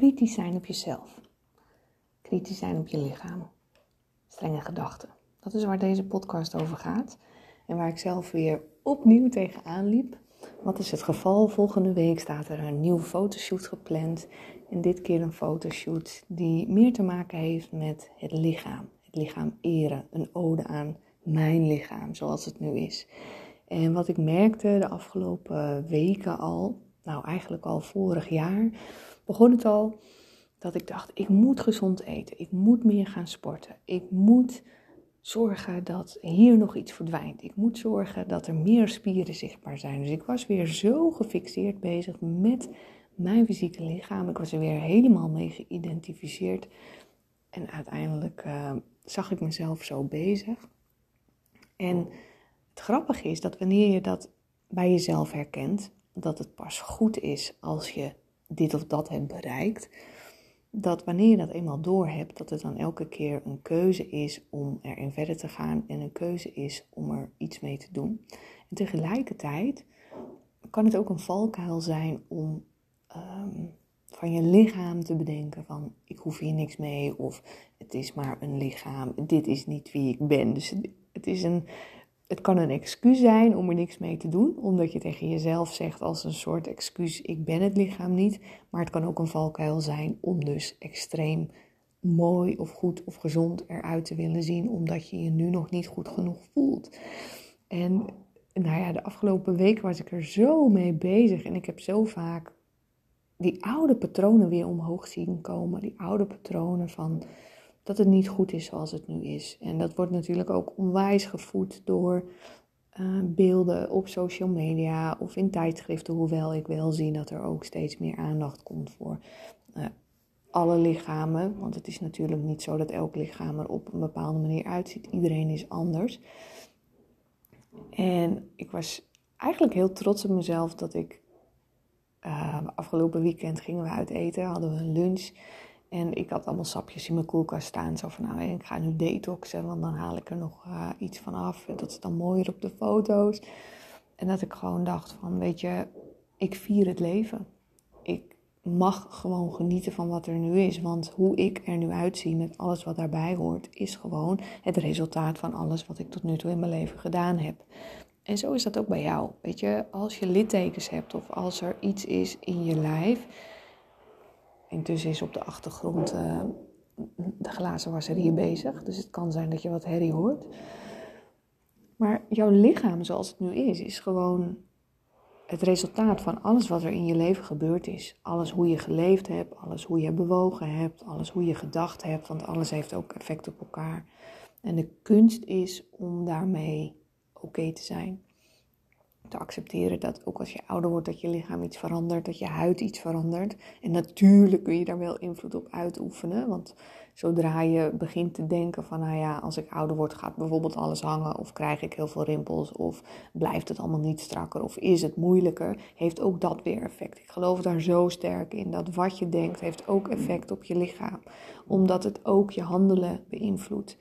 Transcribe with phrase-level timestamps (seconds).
[0.00, 1.20] kritisch zijn op jezelf.
[2.22, 3.50] Kritisch zijn op je lichaam.
[4.28, 5.08] Strenge gedachten.
[5.40, 7.18] Dat is waar deze podcast over gaat.
[7.66, 10.18] En waar ik zelf weer opnieuw tegenaan liep.
[10.62, 11.48] Wat is het geval?
[11.48, 14.28] Volgende week staat er een nieuwe fotoshoot gepland.
[14.70, 18.88] En dit keer een fotoshoot die meer te maken heeft met het lichaam.
[19.02, 20.06] Het lichaam eren.
[20.10, 23.06] Een ode aan mijn lichaam zoals het nu is.
[23.66, 28.70] En wat ik merkte de afgelopen weken al, nou eigenlijk al vorig jaar,
[29.30, 29.98] begon het al
[30.58, 32.38] dat ik dacht: ik moet gezond eten.
[32.38, 33.76] Ik moet meer gaan sporten.
[33.84, 34.62] Ik moet
[35.20, 37.42] zorgen dat hier nog iets verdwijnt.
[37.42, 40.00] Ik moet zorgen dat er meer spieren zichtbaar zijn.
[40.00, 42.68] Dus ik was weer zo gefixeerd bezig met
[43.14, 44.28] mijn fysieke lichaam.
[44.28, 46.68] Ik was er weer helemaal mee geïdentificeerd.
[47.50, 48.72] En uiteindelijk uh,
[49.04, 50.68] zag ik mezelf zo bezig.
[51.76, 51.96] En
[52.70, 54.30] het grappige is dat wanneer je dat
[54.68, 58.12] bij jezelf herkent, dat het pas goed is als je
[58.52, 59.88] dit of dat hebt bereikt,
[60.70, 64.46] dat wanneer je dat eenmaal door hebt, dat het dan elke keer een keuze is
[64.50, 68.26] om erin verder te gaan en een keuze is om er iets mee te doen.
[68.68, 69.84] En tegelijkertijd
[70.70, 72.64] kan het ook een valkuil zijn om
[73.06, 73.64] ehm,
[74.06, 77.42] van je lichaam te bedenken van ik hoef hier niks mee of
[77.78, 80.54] het is maar een lichaam, dit is niet wie ik ben.
[80.54, 80.74] Dus
[81.12, 81.64] het, is een,
[82.30, 85.74] het kan een excuus zijn om er niks mee te doen, omdat je tegen jezelf
[85.74, 89.26] zegt als een soort excuus ik ben het lichaam niet, maar het kan ook een
[89.26, 91.50] valkuil zijn om dus extreem
[92.00, 95.86] mooi of goed of gezond eruit te willen zien, omdat je je nu nog niet
[95.86, 96.98] goed genoeg voelt.
[97.68, 98.04] En
[98.52, 102.04] nou ja, de afgelopen week was ik er zo mee bezig en ik heb zo
[102.04, 102.52] vaak
[103.36, 105.80] die oude patronen weer omhoog zien komen.
[105.80, 107.22] Die oude patronen van
[107.90, 109.56] dat het niet goed is zoals het nu is.
[109.60, 112.24] En dat wordt natuurlijk ook onwijs gevoed door
[113.00, 116.14] uh, beelden op social media of in tijdschriften.
[116.14, 119.18] Hoewel ik wel zie dat er ook steeds meer aandacht komt voor
[119.76, 119.84] uh,
[120.50, 121.58] alle lichamen.
[121.58, 125.06] Want het is natuurlijk niet zo dat elk lichaam er op een bepaalde manier uitziet.
[125.06, 126.20] Iedereen is anders.
[127.90, 131.20] En ik was eigenlijk heel trots op mezelf dat ik
[132.26, 135.30] uh, afgelopen weekend gingen we uit eten, hadden we een lunch.
[135.90, 137.96] En ik had allemaal sapjes in mijn koelkast staan.
[137.96, 141.18] Zo van, nou, ik ga nu detoxen, want dan haal ik er nog uh, iets
[141.18, 141.68] van af.
[141.68, 143.42] En dat is dan mooier op de foto's.
[144.16, 145.86] En dat ik gewoon dacht van, weet je,
[146.36, 147.46] ik vier het leven.
[148.02, 150.80] Ik mag gewoon genieten van wat er nu is.
[150.80, 155.38] Want hoe ik er nu uitzie met alles wat daarbij hoort, is gewoon het resultaat
[155.38, 157.64] van alles wat ik tot nu toe in mijn leven gedaan heb.
[158.22, 159.30] En zo is dat ook bij jou.
[159.40, 163.26] Weet je, als je littekens hebt of als er iets is in je lijf.
[164.70, 166.42] Intussen is op de achtergrond uh,
[167.38, 168.82] de glazen hier bezig.
[168.82, 170.44] Dus het kan zijn dat je wat herrie hoort.
[171.96, 174.56] Maar jouw lichaam zoals het nu is, is gewoon
[175.46, 178.18] het resultaat van alles wat er in je leven gebeurd is.
[178.22, 182.28] Alles hoe je geleefd hebt, alles hoe je bewogen hebt, alles hoe je gedacht hebt.
[182.28, 184.04] Want alles heeft ook effect op elkaar.
[184.60, 188.22] En de kunst is om daarmee oké te zijn.
[189.28, 192.46] Te accepteren dat ook als je ouder wordt, dat je lichaam iets verandert, dat je
[192.46, 193.56] huid iets verandert.
[193.80, 196.48] En natuurlijk kun je daar wel invloed op uitoefenen.
[196.48, 196.74] Want
[197.14, 201.00] zodra je begint te denken van, nou ja, als ik ouder word, gaat bijvoorbeeld alles
[201.00, 201.38] hangen.
[201.38, 202.72] Of krijg ik heel veel rimpels.
[202.72, 204.62] Of blijft het allemaal niet strakker.
[204.62, 205.76] Of is het moeilijker.
[205.94, 207.18] Heeft ook dat weer effect.
[207.18, 208.70] Ik geloof daar zo sterk in.
[208.70, 211.20] Dat wat je denkt, heeft ook effect op je lichaam.
[211.66, 213.98] Omdat het ook je handelen beïnvloedt.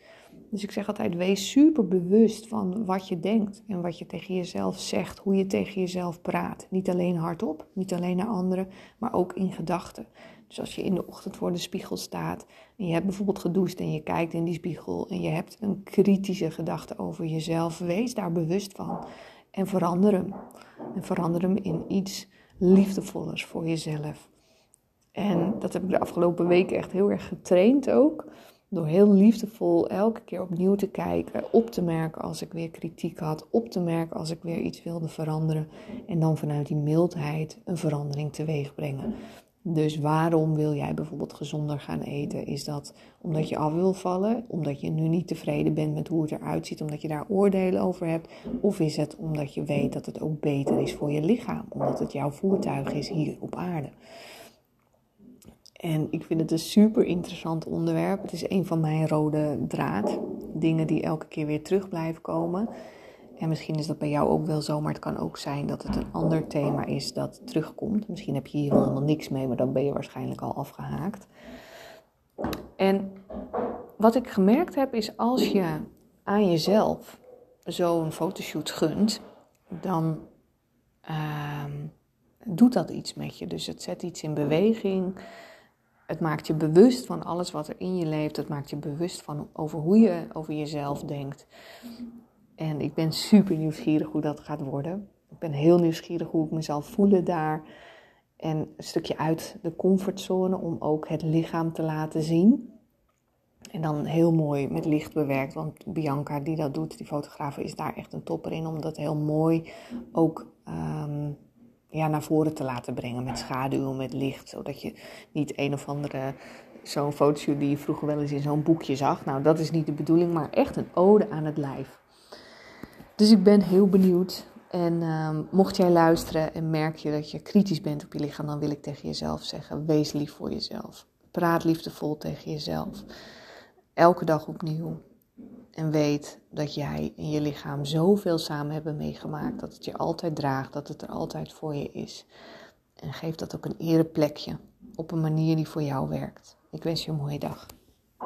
[0.50, 4.36] Dus ik zeg altijd, wees super bewust van wat je denkt en wat je tegen
[4.36, 6.68] jezelf zegt, hoe je tegen jezelf praat.
[6.70, 8.68] Niet alleen hardop, niet alleen naar anderen,
[8.98, 10.08] maar ook in gedachten.
[10.48, 12.46] Dus als je in de ochtend voor de spiegel staat
[12.78, 15.84] en je hebt bijvoorbeeld gedoucht en je kijkt in die spiegel en je hebt een
[15.84, 19.06] kritische gedachte over jezelf, wees daar bewust van
[19.52, 20.34] en verander hem.
[20.96, 22.28] En verander hem in iets
[22.58, 24.30] liefdevollers voor jezelf.
[25.12, 28.26] En dat heb ik de afgelopen weken echt heel erg getraind ook.
[28.72, 33.20] Door heel liefdevol elke keer opnieuw te kijken, op te merken als ik weer kritiek
[33.20, 35.68] had, op te merken als ik weer iets wilde veranderen.
[36.08, 39.14] En dan vanuit die mildheid een verandering teweeg brengen.
[39.62, 42.46] Dus waarom wil jij bijvoorbeeld gezonder gaan eten?
[42.46, 44.46] Is dat omdat je af wil vallen?
[44.48, 46.82] Omdat je nu niet tevreden bent met hoe het eruit ziet?
[46.82, 48.34] Omdat je daar oordelen over hebt?
[48.62, 51.66] Of is het omdat je weet dat het ook beter is voor je lichaam?
[51.70, 53.90] Omdat het jouw voertuig is hier op aarde?
[55.80, 58.22] En ik vind het een super interessant onderwerp.
[58.22, 60.20] Het is een van mijn rode draad.
[60.54, 62.70] Dingen die elke keer weer terug blijven komen.
[63.38, 65.84] En misschien is dat bij jou ook wel zo, maar het kan ook zijn dat
[65.84, 68.08] het een ander thema is dat terugkomt.
[68.08, 71.28] Misschien heb je hier helemaal niks mee, maar dan ben je waarschijnlijk al afgehaakt.
[72.76, 73.12] En
[73.98, 75.80] wat ik gemerkt heb is als je
[76.24, 77.20] aan jezelf
[77.64, 79.22] zo'n fotoshoot gunt,
[79.82, 80.20] dan
[81.10, 81.64] uh,
[82.46, 83.48] doet dat iets met je.
[83.48, 85.20] Dus het zet iets in beweging.
[86.10, 88.36] Het maakt je bewust van alles wat er in je leeft.
[88.36, 91.48] Het maakt je bewust van over hoe je over jezelf denkt.
[92.56, 95.10] En ik ben super nieuwsgierig hoe dat gaat worden.
[95.30, 97.64] Ik ben heel nieuwsgierig hoe ik mezelf voelen daar.
[98.38, 102.74] En een stukje uit de comfortzone om ook het lichaam te laten zien.
[103.72, 105.54] En dan heel mooi met licht bewerkt.
[105.54, 108.66] Want Bianca die dat doet, die fotograaf, is daar echt een topper in.
[108.66, 109.70] Om dat heel mooi
[110.12, 111.38] ook um,
[111.90, 113.24] ja, naar voren te laten brengen.
[113.24, 114.50] Met schaduw, met licht.
[114.50, 114.94] Zodat je
[115.32, 116.34] niet een of andere
[116.84, 119.26] zo'n fotoshoot die je vroeger wel eens in zo'n boekje zag.
[119.26, 122.00] Nou, dat is niet de bedoeling, maar echt een ode aan het lijf.
[123.16, 124.48] Dus ik ben heel benieuwd.
[124.70, 128.46] En um, mocht jij luisteren en merk je dat je kritisch bent op je lichaam,
[128.46, 131.08] dan wil ik tegen jezelf zeggen: wees lief voor jezelf.
[131.32, 133.04] Praat liefdevol tegen jezelf.
[133.94, 135.02] Elke dag opnieuw.
[135.72, 139.60] En weet dat jij en je lichaam zoveel samen hebben meegemaakt.
[139.60, 142.26] Dat het je altijd draagt, dat het er altijd voor je is.
[142.96, 144.58] En geef dat ook een ereplekje
[144.96, 146.58] op een manier die voor jou werkt.
[146.72, 147.66] Ik wens je een mooie dag.